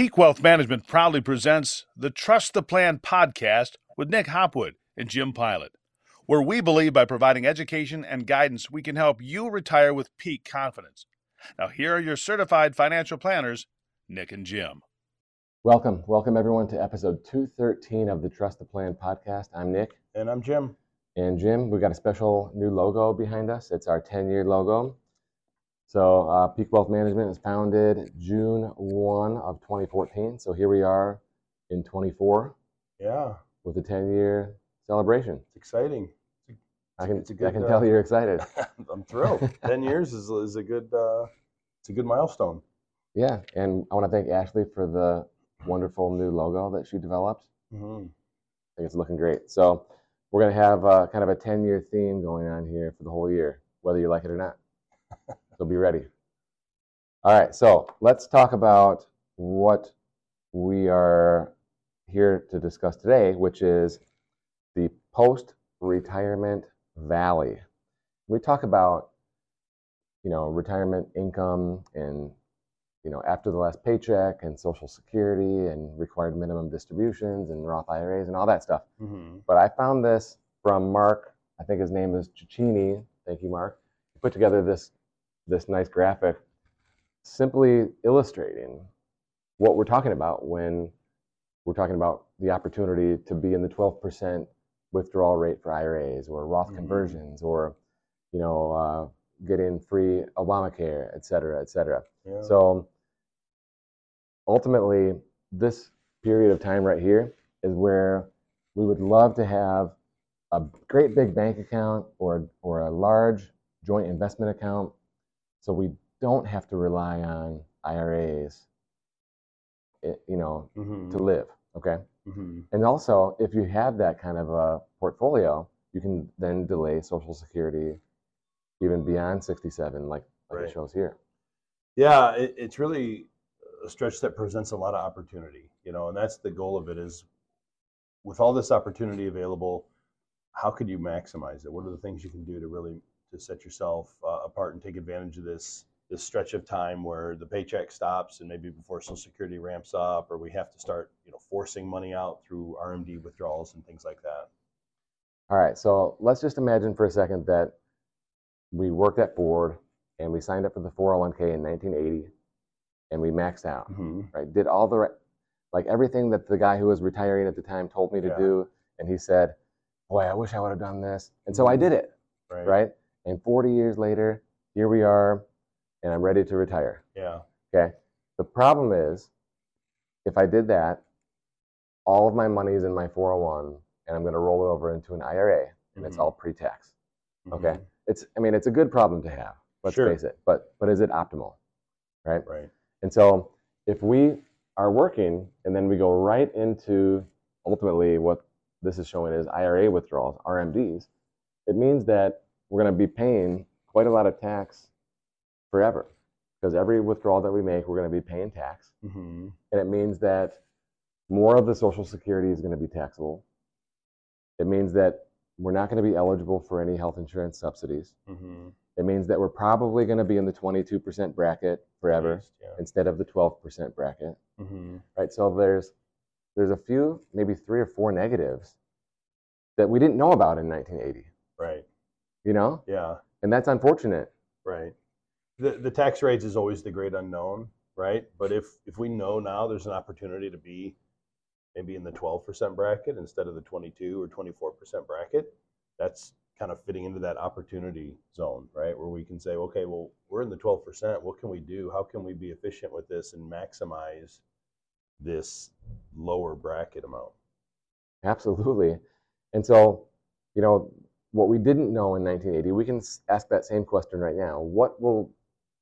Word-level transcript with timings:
Peak 0.00 0.16
Wealth 0.16 0.42
Management 0.42 0.86
proudly 0.86 1.20
presents 1.20 1.84
the 1.94 2.08
Trust 2.08 2.54
the 2.54 2.62
Plan 2.62 3.00
podcast 3.00 3.72
with 3.98 4.08
Nick 4.08 4.28
Hopwood 4.28 4.76
and 4.96 5.10
Jim 5.10 5.34
Pilat, 5.34 5.74
where 6.24 6.40
we 6.40 6.62
believe 6.62 6.94
by 6.94 7.04
providing 7.04 7.44
education 7.44 8.02
and 8.02 8.26
guidance, 8.26 8.70
we 8.70 8.80
can 8.80 8.96
help 8.96 9.20
you 9.20 9.50
retire 9.50 9.92
with 9.92 10.16
peak 10.16 10.48
confidence. 10.50 11.04
Now, 11.58 11.68
here 11.68 11.94
are 11.94 12.00
your 12.00 12.16
certified 12.16 12.74
financial 12.74 13.18
planners, 13.18 13.66
Nick 14.08 14.32
and 14.32 14.46
Jim. 14.46 14.80
Welcome, 15.64 16.02
welcome 16.06 16.38
everyone 16.38 16.68
to 16.68 16.82
episode 16.82 17.22
213 17.26 18.08
of 18.08 18.22
the 18.22 18.30
Trust 18.30 18.58
the 18.58 18.64
Plan 18.64 18.94
podcast. 18.94 19.48
I'm 19.54 19.70
Nick. 19.70 19.98
And 20.14 20.30
I'm 20.30 20.40
Jim. 20.40 20.76
And 21.16 21.38
Jim, 21.38 21.68
we've 21.68 21.82
got 21.82 21.92
a 21.92 21.94
special 21.94 22.50
new 22.54 22.70
logo 22.70 23.12
behind 23.12 23.50
us. 23.50 23.70
It's 23.70 23.86
our 23.86 24.00
10 24.00 24.30
year 24.30 24.46
logo. 24.46 24.96
So, 25.90 26.28
uh, 26.28 26.46
Peak 26.46 26.68
Wealth 26.70 26.88
Management 26.88 27.26
was 27.30 27.38
founded 27.38 28.12
June 28.16 28.70
1 28.76 29.36
of 29.38 29.60
2014. 29.62 30.38
So, 30.38 30.52
here 30.52 30.68
we 30.68 30.82
are 30.82 31.20
in 31.70 31.82
24 31.82 32.54
Yeah, 33.00 33.34
with 33.64 33.76
a 33.76 33.82
10 33.82 34.12
year 34.12 34.54
celebration. 34.86 35.40
it's 35.48 35.56
exciting. 35.56 36.08
I 37.00 37.08
can, 37.08 37.16
it's 37.16 37.30
a 37.30 37.32
I 37.32 37.36
good, 37.38 37.52
can 37.54 37.64
uh, 37.64 37.66
tell 37.66 37.84
you're 37.84 37.98
excited. 37.98 38.40
I'm 38.92 39.02
thrilled. 39.02 39.40
Ten 39.66 39.82
years 39.82 40.12
is, 40.12 40.30
is 40.30 40.54
a 40.54 40.62
good 40.62 40.94
uh, 40.94 41.24
it's 41.80 41.88
a 41.88 41.92
good 41.92 42.06
milestone. 42.06 42.62
Yeah, 43.16 43.40
and 43.56 43.84
I 43.90 43.96
want 43.96 44.08
to 44.08 44.16
thank 44.16 44.28
Ashley 44.30 44.66
for 44.72 44.86
the 44.86 45.26
wonderful 45.68 46.14
new 46.16 46.30
logo 46.30 46.70
that 46.78 46.86
she 46.86 46.98
developed. 46.98 47.46
hmm 47.72 48.04
I 48.04 48.76
think 48.76 48.86
it's 48.86 48.94
looking 48.94 49.16
great. 49.16 49.50
So 49.50 49.86
we're 50.30 50.42
going 50.42 50.54
to 50.54 50.62
have 50.62 50.84
uh, 50.84 51.08
kind 51.10 51.24
of 51.24 51.30
a 51.30 51.34
10 51.34 51.64
year 51.64 51.84
theme 51.90 52.22
going 52.22 52.46
on 52.46 52.68
here 52.68 52.94
for 52.96 53.02
the 53.02 53.10
whole 53.10 53.28
year, 53.28 53.60
whether 53.80 53.98
you 53.98 54.08
like 54.08 54.24
it 54.24 54.30
or 54.30 54.36
not. 54.36 54.56
so 55.60 55.66
be 55.66 55.76
ready. 55.76 56.00
All 57.22 57.38
right, 57.38 57.54
so 57.54 57.86
let's 58.00 58.26
talk 58.26 58.54
about 58.54 59.06
what 59.36 59.92
we 60.52 60.88
are 60.88 61.52
here 62.10 62.46
to 62.50 62.58
discuss 62.58 62.96
today, 62.96 63.32
which 63.32 63.60
is 63.60 63.98
the 64.74 64.90
post 65.12 65.52
retirement 65.82 66.64
valley. 66.96 67.58
We 68.26 68.38
talk 68.38 68.62
about, 68.62 69.10
you 70.24 70.30
know, 70.30 70.48
retirement 70.48 71.08
income 71.14 71.84
and 71.94 72.30
you 73.04 73.10
know, 73.10 73.22
after 73.26 73.50
the 73.50 73.56
last 73.56 73.82
paycheck 73.84 74.42
and 74.42 74.58
Social 74.58 74.88
Security 74.88 75.70
and 75.72 75.98
required 75.98 76.36
minimum 76.36 76.70
distributions 76.70 77.50
and 77.50 77.66
Roth 77.66 77.88
IRAs 77.88 78.28
and 78.28 78.36
all 78.36 78.46
that 78.46 78.62
stuff. 78.62 78.82
hmm 78.98 79.38
But 79.46 79.58
I 79.58 79.68
found 79.68 80.04
this 80.04 80.38
from 80.62 80.90
Mark. 80.90 81.34
I 81.60 81.64
think 81.64 81.80
his 81.82 81.90
name 81.90 82.14
is 82.14 82.30
Cicchini. 82.30 83.02
Thank 83.26 83.42
you, 83.42 83.50
Mark. 83.50 83.78
He 84.14 84.20
put 84.20 84.32
together 84.34 84.62
this 84.62 84.92
this 85.50 85.68
nice 85.68 85.88
graphic, 85.88 86.36
simply 87.22 87.88
illustrating 88.04 88.80
what 89.58 89.76
we're 89.76 89.84
talking 89.84 90.12
about 90.12 90.46
when 90.46 90.88
we're 91.66 91.74
talking 91.74 91.96
about 91.96 92.24
the 92.38 92.48
opportunity 92.50 93.22
to 93.24 93.34
be 93.34 93.52
in 93.52 93.60
the 93.60 93.68
12% 93.68 94.46
withdrawal 94.92 95.36
rate 95.36 95.60
for 95.62 95.72
IRAs 95.72 96.28
or 96.28 96.46
Roth 96.46 96.70
Mhm. 96.70 96.76
conversions 96.76 97.42
or, 97.42 97.76
you 98.32 98.40
know, 98.40 98.72
uh, 98.72 99.08
getting 99.44 99.78
free 99.78 100.24
Obamacare, 100.36 101.14
et 101.14 101.24
cetera, 101.24 101.60
et 101.60 101.68
cetera. 101.68 102.02
Yeah. 102.24 102.40
So 102.42 102.88
ultimately, 104.48 105.20
this 105.52 105.90
period 106.22 106.52
of 106.52 106.60
time 106.60 106.84
right 106.84 107.00
here 107.00 107.34
is 107.62 107.74
where 107.74 108.30
we 108.74 108.86
would 108.86 109.00
love 109.00 109.34
to 109.34 109.44
have 109.44 109.94
a 110.52 110.60
great 110.88 111.14
big 111.14 111.34
bank 111.34 111.58
account 111.58 112.06
or, 112.18 112.48
or 112.62 112.80
a 112.80 112.90
large 112.90 113.52
joint 113.84 114.06
investment 114.08 114.50
account 114.50 114.92
so 115.60 115.72
we 115.72 115.90
don't 116.20 116.46
have 116.46 116.68
to 116.68 116.76
rely 116.76 117.20
on 117.20 117.60
IRAs, 117.84 118.66
eh, 120.04 120.14
you 120.28 120.36
know, 120.36 120.68
hmm 120.74 121.10
to 121.10 121.18
live, 121.18 121.46
okay? 121.76 121.98
hmm 122.24 122.60
And 122.72 122.84
also, 122.84 123.36
if 123.38 123.54
you 123.54 123.64
have 123.64 123.98
that 123.98 124.20
kind 124.20 124.38
of 124.38 124.50
a 124.50 124.80
portfolio, 124.98 125.68
you 125.92 126.00
can 126.00 126.28
then 126.38 126.66
delay 126.66 127.00
Social 127.00 127.34
Security 127.34 127.98
even 128.82 129.04
beyond 129.04 129.44
67, 129.44 130.08
like, 130.08 130.22
like 130.50 130.60
Right. 130.60 130.68
it 130.68 130.72
shows 130.72 130.92
here. 130.92 131.16
Yeah, 131.96 132.32
it, 132.36 132.54
it's 132.56 132.78
really 132.78 133.26
a 133.84 133.90
stretch 133.90 134.20
that 134.20 134.36
presents 134.36 134.70
a 134.70 134.76
lot 134.76 134.94
of 134.94 135.04
opportunity, 135.04 135.70
you 135.84 135.92
know, 135.92 136.08
and 136.08 136.16
that's 136.16 136.38
the 136.38 136.50
goal 136.50 136.76
of 136.76 136.88
it 136.88 136.98
is 136.98 137.24
with 138.24 138.40
all 138.40 138.52
this 138.52 138.70
opportunity 138.70 139.26
available, 139.26 139.86
how 140.52 140.70
could 140.70 140.88
you 140.88 140.98
maximize 140.98 141.64
it? 141.64 141.72
What 141.72 141.86
are 141.86 141.90
the 141.90 141.96
things 141.98 142.22
you 142.22 142.30
can 142.30 142.44
do 142.44 142.60
to 142.60 142.68
really 142.68 143.00
to 143.30 143.38
set 143.40 143.64
yourself 143.64 144.14
uh, 144.24 144.40
apart 144.44 144.74
and 144.74 144.82
take 144.82 144.96
advantage 144.96 145.38
of 145.38 145.44
this 145.44 145.84
this 146.10 146.24
stretch 146.24 146.54
of 146.54 146.64
time 146.66 147.04
where 147.04 147.36
the 147.36 147.46
paycheck 147.46 147.92
stops 147.92 148.40
and 148.40 148.48
maybe 148.48 148.68
before 148.68 149.00
Social 149.00 149.14
Security 149.16 149.58
ramps 149.58 149.94
up, 149.94 150.28
or 150.28 150.38
we 150.38 150.50
have 150.50 150.68
to 150.72 150.78
start, 150.80 151.08
you 151.24 151.30
know, 151.30 151.38
forcing 151.48 151.86
money 151.86 152.12
out 152.12 152.40
through 152.44 152.76
RMD 152.82 153.22
withdrawals 153.22 153.74
and 153.74 153.86
things 153.86 154.04
like 154.04 154.20
that. 154.22 154.48
All 155.50 155.56
right, 155.56 155.78
so 155.78 156.16
let's 156.18 156.40
just 156.40 156.58
imagine 156.58 156.96
for 156.96 157.06
a 157.06 157.10
second 157.12 157.46
that 157.46 157.74
we 158.72 158.90
worked 158.90 159.20
at 159.20 159.36
Ford 159.36 159.78
and 160.18 160.32
we 160.32 160.40
signed 160.40 160.66
up 160.66 160.74
for 160.74 160.80
the 160.80 160.90
401k 160.90 161.54
in 161.54 161.62
1980 161.62 162.26
and 163.12 163.20
we 163.20 163.30
maxed 163.30 163.64
out, 163.64 163.88
Mm-hmm. 163.92 164.22
right? 164.32 164.52
Did 164.52 164.66
all 164.66 164.88
the 164.88 164.98
right, 164.98 165.10
like 165.72 165.86
everything 165.86 166.30
that 166.30 166.48
the 166.48 166.58
guy 166.58 166.76
who 166.76 166.86
was 166.86 167.00
retiring 167.00 167.46
at 167.46 167.54
the 167.54 167.62
time 167.62 167.88
told 167.88 168.12
me 168.12 168.20
to 168.20 168.28
Yeah. 168.28 168.36
do. 168.36 168.68
And 168.98 169.08
he 169.08 169.16
said, 169.16 169.54
Boy, 170.08 170.22
I 170.24 170.34
wish 170.34 170.54
I 170.54 170.58
would 170.60 170.70
have 170.70 170.80
done 170.80 171.00
this. 171.00 171.30
And 171.46 171.54
so 171.54 171.68
I 171.68 171.76
did 171.76 171.92
it, 171.92 172.10
Right. 172.50 172.66
right? 172.66 172.92
And 173.26 173.42
40 173.42 173.72
years 173.72 173.98
later, 173.98 174.42
here 174.74 174.88
we 174.88 175.02
are, 175.02 175.44
and 176.02 176.12
I'm 176.12 176.22
ready 176.22 176.44
to 176.44 176.56
retire. 176.56 177.04
Yeah. 177.14 177.40
Okay. 177.74 177.92
The 178.38 178.44
problem 178.44 178.92
is, 178.92 179.30
if 180.26 180.38
I 180.38 180.46
did 180.46 180.66
that, 180.68 181.02
all 182.06 182.28
of 182.28 182.34
my 182.34 182.48
money 182.48 182.72
is 182.72 182.84
in 182.84 182.94
my 182.94 183.06
401 183.08 183.76
and 184.06 184.16
I'm 184.16 184.22
going 184.22 184.32
to 184.32 184.38
roll 184.38 184.64
it 184.64 184.70
over 184.70 184.94
into 184.94 185.14
an 185.14 185.22
IRA 185.22 185.66
and 185.96 186.04
it's 186.06 186.16
Mhm. 186.16 186.20
all 186.20 186.32
pre 186.32 186.52
tax. 186.52 186.94
Okay. 187.52 187.78
It's, 188.06 188.26
I 188.36 188.40
mean, 188.40 188.54
it's 188.54 188.66
a 188.66 188.70
good 188.70 188.90
problem 188.90 189.22
to 189.22 189.30
have. 189.30 189.56
Let's 189.82 189.94
Sure. 189.94 190.08
face 190.08 190.24
it. 190.24 190.38
But, 190.44 190.74
but 190.78 190.88
is 190.88 191.00
it 191.00 191.10
optimal? 191.10 191.54
Right. 192.24 192.46
Right. 192.46 192.70
And 193.02 193.12
so 193.12 193.50
if 193.86 194.02
we 194.02 194.42
are 194.76 194.90
working 194.90 195.50
and 195.64 195.74
then 195.76 195.88
we 195.88 195.96
go 195.96 196.12
right 196.22 196.52
into 196.54 197.24
ultimately 197.66 198.18
what 198.18 198.44
this 198.82 198.98
is 198.98 199.06
showing 199.06 199.32
is 199.34 199.46
IRA 199.48 199.90
withdrawals, 199.90 200.38
RMDs, 200.44 201.08
it 201.66 201.76
means 201.76 202.04
that 202.06 202.42
we're 202.70 202.82
going 202.82 202.92
to 202.92 202.98
be 202.98 203.06
paying 203.06 203.66
quite 203.86 204.06
a 204.06 204.10
lot 204.10 204.26
of 204.26 204.40
tax 204.40 204.88
forever 205.70 206.06
because 206.60 206.74
every 206.74 207.00
withdrawal 207.00 207.40
that 207.42 207.52
we 207.52 207.62
make, 207.62 207.86
we're 207.88 207.96
going 207.98 208.10
to 208.10 208.14
be 208.14 208.20
paying 208.20 208.50
tax. 208.50 208.90
Mm-hmm. 209.04 209.48
And 209.72 209.80
it 209.80 209.86
means 209.86 210.18
that 210.20 210.54
more 211.28 211.56
of 211.56 211.66
the 211.66 211.74
Social 211.74 212.04
Security 212.04 212.50
is 212.50 212.60
going 212.60 212.70
to 212.72 212.76
be 212.76 212.86
taxable. 212.86 213.44
It 214.58 214.66
means 214.66 214.92
that 214.94 215.26
we're 215.58 215.72
not 215.72 215.90
going 215.90 216.02
to 216.02 216.08
be 216.08 216.16
eligible 216.16 216.60
for 216.60 216.80
any 216.80 216.96
health 216.96 217.18
insurance 217.18 217.58
subsidies. 217.58 218.14
Mm-hmm. 218.28 218.68
It 218.96 219.04
means 219.04 219.26
that 219.28 219.38
we're 219.40 219.48
probably 219.48 220.04
going 220.04 220.18
to 220.18 220.24
be 220.24 220.36
in 220.36 220.44
the 220.44 220.52
22% 220.52 221.34
bracket 221.34 221.86
forever 222.00 222.42
Yeah. 222.60 222.68
instead 222.78 223.06
of 223.06 223.18
the 223.18 223.24
12% 223.24 223.94
bracket, 223.94 224.36
Mm-hmm. 224.60 224.96
right? 225.16 225.32
So 225.32 225.54
there's 225.56 225.92
there's 226.56 226.70
a 226.72 226.76
few, 226.76 227.22
maybe 227.32 227.54
three 227.54 227.80
or 227.80 227.86
four 227.86 228.10
negatives 228.12 228.74
that 229.78 229.88
we 229.88 229.98
didn't 229.98 230.16
know 230.18 230.32
about 230.32 230.58
in 230.58 230.68
1980, 230.68 231.24
Right. 231.58 231.84
You 232.44 232.52
know? 232.52 232.82
Yeah. 232.86 233.16
And 233.42 233.52
that's 233.52 233.68
unfortunate. 233.68 234.32
Right. 234.64 234.92
The 235.58 235.72
the 235.72 235.90
tax 235.90 236.22
rates 236.22 236.44
is 236.44 236.56
always 236.56 236.82
the 236.82 236.90
great 236.90 237.14
unknown, 237.14 237.68
right? 237.96 238.24
But 238.38 238.52
if 238.52 238.64
if 238.86 238.98
we 238.98 239.08
know 239.08 239.40
now 239.40 239.66
there's 239.66 239.86
an 239.86 239.92
opportunity 239.92 240.50
to 240.50 240.58
be 240.58 240.94
maybe 241.76 241.94
in 241.94 242.02
the 242.02 242.10
12% 242.10 242.74
bracket 242.74 243.16
instead 243.16 243.46
of 243.46 243.54
the 243.54 243.60
22 243.60 244.22
or 244.22 244.28
24% 244.28 245.06
bracket, 245.06 245.54
that's 245.98 246.32
kind 246.58 246.72
of 246.72 246.82
fitting 246.84 247.04
into 247.04 247.20
that 247.20 247.36
opportunity 247.36 248.14
zone, 248.34 248.68
right? 248.74 248.96
Where 248.98 249.08
we 249.08 249.24
can 249.24 249.38
say, 249.38 249.52
okay, 249.52 249.86
well, 249.86 250.10
we're 250.28 250.42
in 250.42 250.50
the 250.50 250.56
12%. 250.56 251.22
What 251.22 251.38
can 251.38 251.48
we 251.48 251.60
do? 251.60 251.90
How 251.92 252.02
can 252.02 252.24
we 252.24 252.34
be 252.34 252.50
efficient 252.50 252.92
with 252.92 253.08
this 253.08 253.32
and 253.32 253.50
maximize 253.50 254.40
this 255.20 255.70
lower 256.16 256.54
bracket 256.54 257.04
amount? 257.04 257.30
Absolutely. 258.24 258.98
And 259.54 259.64
so, 259.64 260.06
you 260.54 260.60
know, 260.62 260.92
what 261.32 261.48
we 261.48 261.58
didn't 261.58 261.92
know 261.92 262.16
in 262.16 262.24
1980, 262.24 262.72
we 262.72 262.84
can 262.84 263.00
ask 263.28 263.48
that 263.48 263.64
same 263.64 263.84
question 263.84 264.20
right 264.20 264.36
now. 264.36 264.60
What 264.60 265.00
will 265.00 265.30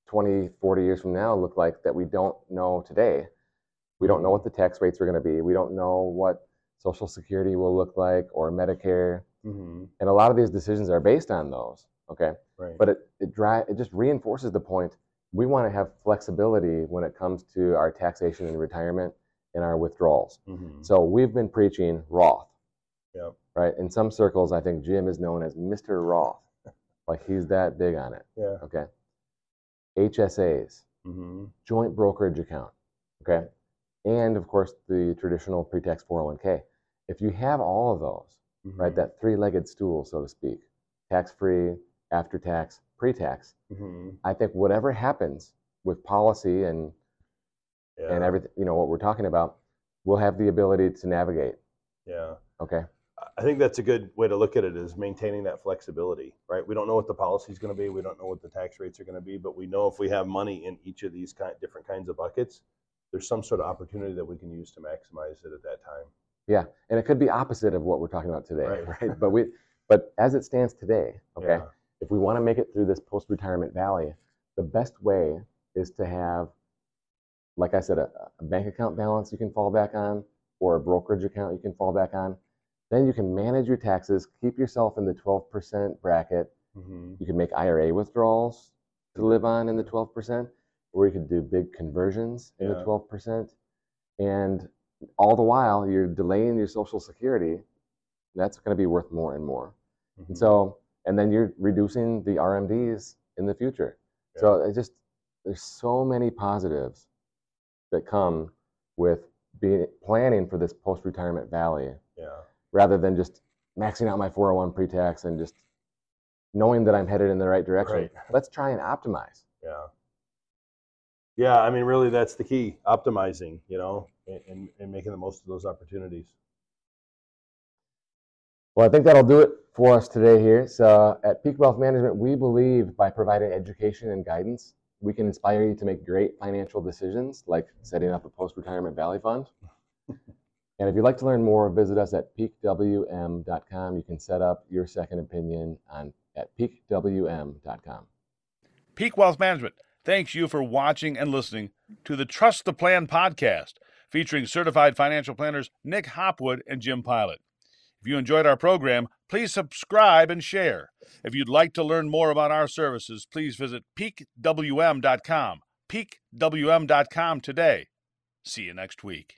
20, 0.06 0.50
40 0.61 0.83
years 0.83 1.00
from 1.00 1.12
now 1.12 1.35
look 1.35 1.56
like 1.56 1.83
that 1.85 1.95
we 1.95 2.05
don't 2.05 2.37
know 2.50 2.85
today? 2.87 3.27
We 4.00 4.06
don't 4.06 4.23
know 4.23 4.31
what 4.31 4.45
the 4.45 4.50
tax 4.50 4.81
rates 4.81 5.00
are 5.00 5.06
going 5.06 5.23
to 5.23 5.29
be. 5.29 5.41
We 5.41 5.53
don't 5.53 5.75
know 5.75 6.03
what 6.03 6.47
Social 6.79 7.09
Security 7.09 7.56
will 7.56 7.77
look 7.77 7.97
like 7.97 8.29
or 8.33 8.53
Medicare. 8.53 9.23
Mm-hmm. 9.45 9.85
And 10.00 10.09
a 10.09 10.12
lot 10.12 10.31
of 10.31 10.37
these 10.37 10.50
decisions 10.50 10.91
are 10.91 11.00
based 11.00 11.31
on 11.31 11.50
those. 11.50 11.87
Okay. 12.11 12.33
Right. 12.56 12.77
But 12.79 12.89
it, 12.91 12.99
it, 13.21 13.35
dri- 13.35 13.65
it 13.69 13.77
just 13.77 13.93
reinforces 13.93 14.53
the 14.53 14.61
point 14.61 14.97
we 15.33 15.47
want 15.47 15.67
to 15.67 15.77
have 15.77 15.91
flexibility 16.03 16.85
when 16.89 17.05
it 17.05 17.17
comes 17.17 17.43
to 17.55 17.75
our 17.75 17.91
taxation 17.91 18.47
and 18.47 18.59
retirement 18.59 19.12
and 19.55 19.65
our 19.65 19.77
withdrawals. 19.77 20.39
mm-hmm. 20.49 20.83
So 20.83 21.03
we've 21.03 21.35
been 21.35 21.49
preaching 21.49 22.03
Roth. 22.09 22.47
Yep. 23.15 23.35
Right. 23.59 23.75
In 23.77 23.91
some 23.91 24.11
circles, 24.13 24.53
I 24.53 24.61
think 24.61 24.85
Jim 24.85 25.09
is 25.09 25.19
known 25.19 25.43
as 25.43 25.57
Mr. 25.57 26.07
Roth. 26.09 26.39
like 27.09 27.25
he's 27.27 27.47
that 27.47 27.79
big 27.79 27.95
on 27.97 28.13
it. 28.13 28.25
yeah. 28.37 28.59
Okay. 28.63 28.85
HSAs, 29.97 30.83
Mm-hmm. 31.07 31.45
joint 31.67 31.97
brokerage 31.97 32.39
account. 32.39 32.71
Okay. 33.23 33.47
and 34.05 34.37
of 34.37 34.47
course 34.47 34.75
the 34.89 35.17
traditional 35.19 35.65
pre-tax 35.65 36.05
401k. 36.09 36.63
If 37.09 37.21
you 37.21 37.31
have 37.31 37.61
all 37.61 37.93
of 37.95 38.01
those, 38.01 38.39
right, 38.77 38.93
Mhm. 38.93 38.97
that 38.97 39.21
three-legged 39.21 39.67
stool, 39.69 40.05
so 40.05 40.23
to 40.23 40.29
speak, 40.29 40.61
tax-free, 41.11 41.77
after-tax, 42.13 42.81
pre-tax, 42.97 43.55
Mhm. 43.73 44.19
I 44.23 44.35
think 44.35 44.55
whatever 44.55 44.93
happens 44.93 45.53
with 45.85 46.03
policy 46.05 46.65
and 46.65 46.93
Yeah. 47.97 48.13
and 48.15 48.23
everything, 48.23 48.53
you 48.57 48.65
know, 48.65 48.77
what 48.77 48.89
we're 48.89 48.99
talking 48.99 49.27
about, 49.27 49.57
we'll 50.05 50.19
have 50.19 50.39
the 50.39 50.49
ability 50.49 50.91
to 50.91 51.07
navigate. 51.09 51.57
Yeah. 52.07 52.37
Okay. 52.61 52.85
I 53.37 53.43
think 53.43 53.59
that's 53.59 53.79
a 53.79 53.82
good 53.82 54.11
way 54.17 54.29
to 54.29 54.37
look 54.37 54.56
at 54.56 54.65
it 54.65 54.76
is 54.76 54.97
maintaining 54.97 55.44
that 55.44 55.62
flexibility, 55.62 56.35
right? 56.49 56.67
We 56.67 56.75
don't 56.75 56.87
know 56.87 56.94
what 56.94 57.06
the 57.06 57.15
policy 57.15 57.53
is 57.53 57.59
going 57.59 57.75
to 57.75 57.81
be. 57.81 57.88
We 57.88 58.03
don't 58.03 58.19
know 58.19 58.26
what 58.26 58.43
the 58.43 58.49
tax 58.49 58.79
rates 58.81 59.00
are 59.00 59.05
going 59.05 59.15
to 59.15 59.20
be, 59.20 59.37
but 59.38 59.56
we 59.56 59.67
know 59.67 59.87
if 59.87 59.99
we 59.99 60.09
have 60.09 60.26
money 60.26 60.65
in 60.67 60.79
each 60.85 61.03
of 61.03 61.12
these 61.12 61.32
kind, 61.32 61.53
different 61.61 61.87
kinds 61.87 62.09
of 62.09 62.17
buckets, 62.17 62.62
there's 63.12 63.26
some 63.26 63.43
sort 63.43 63.61
of 63.61 63.67
opportunity 63.67 64.12
that 64.15 64.25
we 64.25 64.37
can 64.37 64.50
use 64.50 64.70
to 64.73 64.81
maximize 64.81 65.44
it 65.44 65.53
at 65.55 65.62
that 65.62 65.82
time. 65.85 66.05
Yeah, 66.47 66.65
and 66.91 66.99
it 66.99 67.05
could 67.05 67.19
be 67.19 67.29
opposite 67.29 67.75
of 67.75 67.82
what 67.82 68.00
we're 68.00 68.09
talking 68.09 68.31
about 68.31 68.47
today, 68.47 68.67
Right. 68.67 69.03
right? 69.03 69.19
But 69.21 69.31
we, 69.31 69.47
but 69.88 70.12
as 70.19 70.35
it 70.35 70.44
stands 70.44 70.75
today, 70.75 71.21
okay, 71.37 71.47
Yeah. 71.47 71.62
if 72.00 72.11
we 72.11 72.19
want 72.19 72.37
to 72.37 72.41
make 72.43 72.59
it 72.59 72.69
through 72.73 72.87
this 72.87 73.00
post-retirement 73.00 73.73
valley, 73.73 74.14
the 74.56 74.62
best 74.62 75.00
way 75.03 75.41
is 75.75 75.91
to 75.93 76.06
have, 76.06 76.49
like 77.56 77.75
I 77.75 77.81
said, 77.81 77.99
a, 77.99 78.11
a 78.41 78.44
bank 78.44 78.67
account 78.67 78.97
balance 78.97 79.32
you 79.32 79.38
can 79.38 79.50
fall 79.53 79.71
back 79.71 79.94
on, 79.94 80.25
or 80.61 80.76
a 80.76 80.81
brokerage 80.81 81.25
account 81.25 81.53
you 81.55 81.61
can 81.61 81.75
fall 81.75 81.93
back 81.93 82.14
on. 82.14 82.37
Then 82.90 83.06
you 83.06 83.12
can 83.12 83.35
manage 83.35 83.67
your 83.67 83.76
taxes, 83.76 84.29
keep 84.40 84.58
yourself 84.58 84.96
in 84.96 85.05
the 85.05 85.14
12% 85.14 86.00
bracket. 86.00 86.50
hmm 86.75 87.14
You 87.19 87.26
can 87.26 87.37
make 87.37 87.50
IRA 87.55 87.93
withdrawals 87.93 88.73
to 89.17 89.26
live 89.26 89.44
on 89.44 89.69
in 89.69 89.76
the 89.76 89.85
12%, 89.85 90.49
or 90.93 91.06
you 91.06 91.12
could 91.12 91.29
do 91.29 91.43
big 91.43 91.73
conversions 91.73 92.52
in 92.58 92.69
the 92.69 92.85
12%. 92.85 93.50
And 94.19 94.69
all 95.17 95.37
the 95.37 95.43
while, 95.43 95.88
you're 95.88 96.06
delaying 96.06 96.56
your 96.56 96.67
Social 96.67 96.99
Security. 97.00 97.61
That's 98.35 98.58
going 98.58 98.76
to 98.76 98.81
be 98.81 98.87
worth 98.87 99.11
more 99.12 99.35
and 99.35 99.44
more. 99.44 99.75
Mm-hmm. 100.20 100.32
And 100.32 100.38
so, 100.38 100.79
and 101.05 101.19
then 101.19 101.31
you're 101.31 101.52
reducing 101.58 102.23
the 102.25 102.37
RMDs 102.37 103.17
in 103.37 103.46
the 103.46 103.55
future. 103.55 103.99
So 104.37 104.62
it 104.62 104.75
just, 104.75 104.93
there's 105.44 105.62
so 105.62 106.05
many 106.05 106.31
positives 106.31 107.08
that 107.90 108.06
come 108.06 108.52
with 108.96 109.20
being 109.61 109.87
planning 110.05 110.49
for 110.49 110.58
this 110.58 110.73
post-retirement 110.73 111.50
valley 111.50 111.90
yeah. 112.17 112.26
Rather 112.73 112.99
than 112.99 113.17
just 113.17 113.41
maxing 113.79 114.09
out 114.09 114.19
my 114.19 114.29
401 114.29 114.73
pre-tax 114.73 115.25
and 115.25 115.38
just 115.38 115.55
knowing 116.55 116.85
that 116.85 116.94
I'm 116.94 117.06
headed 117.06 117.31
in 117.31 117.38
the 117.38 117.47
right 117.47 117.65
direction. 117.65 117.97
Right. 117.97 118.11
Let's 118.31 118.49
try 118.49 118.70
and 118.70 118.81
optimize. 118.81 119.44
Yeah. 119.62 119.87
Yeah, 121.37 121.61
I 121.61 121.70
mean, 121.70 121.85
really, 121.85 122.11
that's 122.11 122.35
the 122.35 122.43
key: 122.43 122.79
optimizing, 122.85 123.61
you 123.69 123.79
know, 123.79 124.09
and, 124.26 124.41
and, 124.49 124.69
and 124.81 124.91
making 124.91 125.12
the 125.12 125.19
most 125.19 125.43
of 125.43 125.47
those 125.47 125.65
opportunities. 125.65 126.26
Well, 128.75 128.87
I 128.87 128.91
think 128.91 129.05
that'll 129.05 129.23
do 129.23 129.41
it 129.41 129.50
for 129.75 129.97
us 129.97 130.09
today 130.09 130.43
here. 130.43 130.67
So 130.67 131.19
at 131.23 131.44
Peak 131.44 131.59
Wealth 131.59 131.79
Management, 131.79 132.17
we 132.17 132.35
believe 132.35 132.97
by 132.97 133.11
providing 133.11 133.53
education 133.53 134.11
and 134.11 134.25
guidance, 134.25 134.75
we 135.00 135.12
can 135.12 135.26
inspire 135.26 135.64
you 135.64 135.75
to 135.76 135.85
make 135.85 136.05
great 136.05 136.32
financial 136.41 136.81
decisions 136.81 137.44
like 137.47 137.67
setting 137.82 138.11
up 138.11 138.25
a 138.25 138.29
post-retirement 138.29 138.97
valley 138.97 139.21
fund. 139.21 139.47
and 140.79 140.89
if 140.89 140.95
you'd 140.95 141.03
like 141.03 141.19
to 141.19 141.27
learn 141.27 141.43
more, 141.43 141.69
visit 141.71 141.99
us 141.99 142.15
at 142.15 142.37
peakwm.com. 142.37 143.97
You 143.97 144.03
can 144.03 144.19
set 144.19 144.43
up 144.43 144.65
your 144.71 144.87
second 144.87 145.19
opinion 145.19 145.79
on 145.91 146.13
at 146.37 146.57
peakwm.com. 146.57 148.05
Peak 148.95 149.17
Wealth 149.17 149.39
Management 149.39 149.75
thanks 150.05 150.35
you 150.35 150.49
for 150.49 150.63
watching 150.63 151.19
and 151.19 151.31
listening 151.31 151.71
to 152.05 152.17
the 152.17 152.25
Trust 152.25 152.65
the 152.65 152.73
Plan 152.73 153.07
podcast 153.07 153.75
featuring 154.11 154.47
certified 154.47 154.97
financial 154.97 155.35
planners 155.35 155.71
Nick 155.85 156.07
Hopwood 156.07 156.63
and 156.67 156.81
Jim 156.81 157.03
Pilat. 157.03 157.39
If 158.01 158.07
you 158.07 158.17
enjoyed 158.17 158.47
our 158.47 158.57
program, 158.57 159.09
please 159.29 159.53
subscribe 159.53 160.31
and 160.31 160.43
share. 160.43 160.91
If 161.25 161.35
you'd 161.35 161.49
like 161.49 161.75
to 161.75 161.85
learn 161.85 162.09
more 162.09 162.31
about 162.31 162.53
our 162.53 162.69
services, 162.69 163.27
please 163.31 163.57
visit 163.57 163.83
peakwm.com. 163.99 165.61
peakwm.com 165.89 167.41
today. 167.41 167.89
See 168.45 168.63
you 168.63 168.75
next 168.75 169.03
week. 169.03 169.35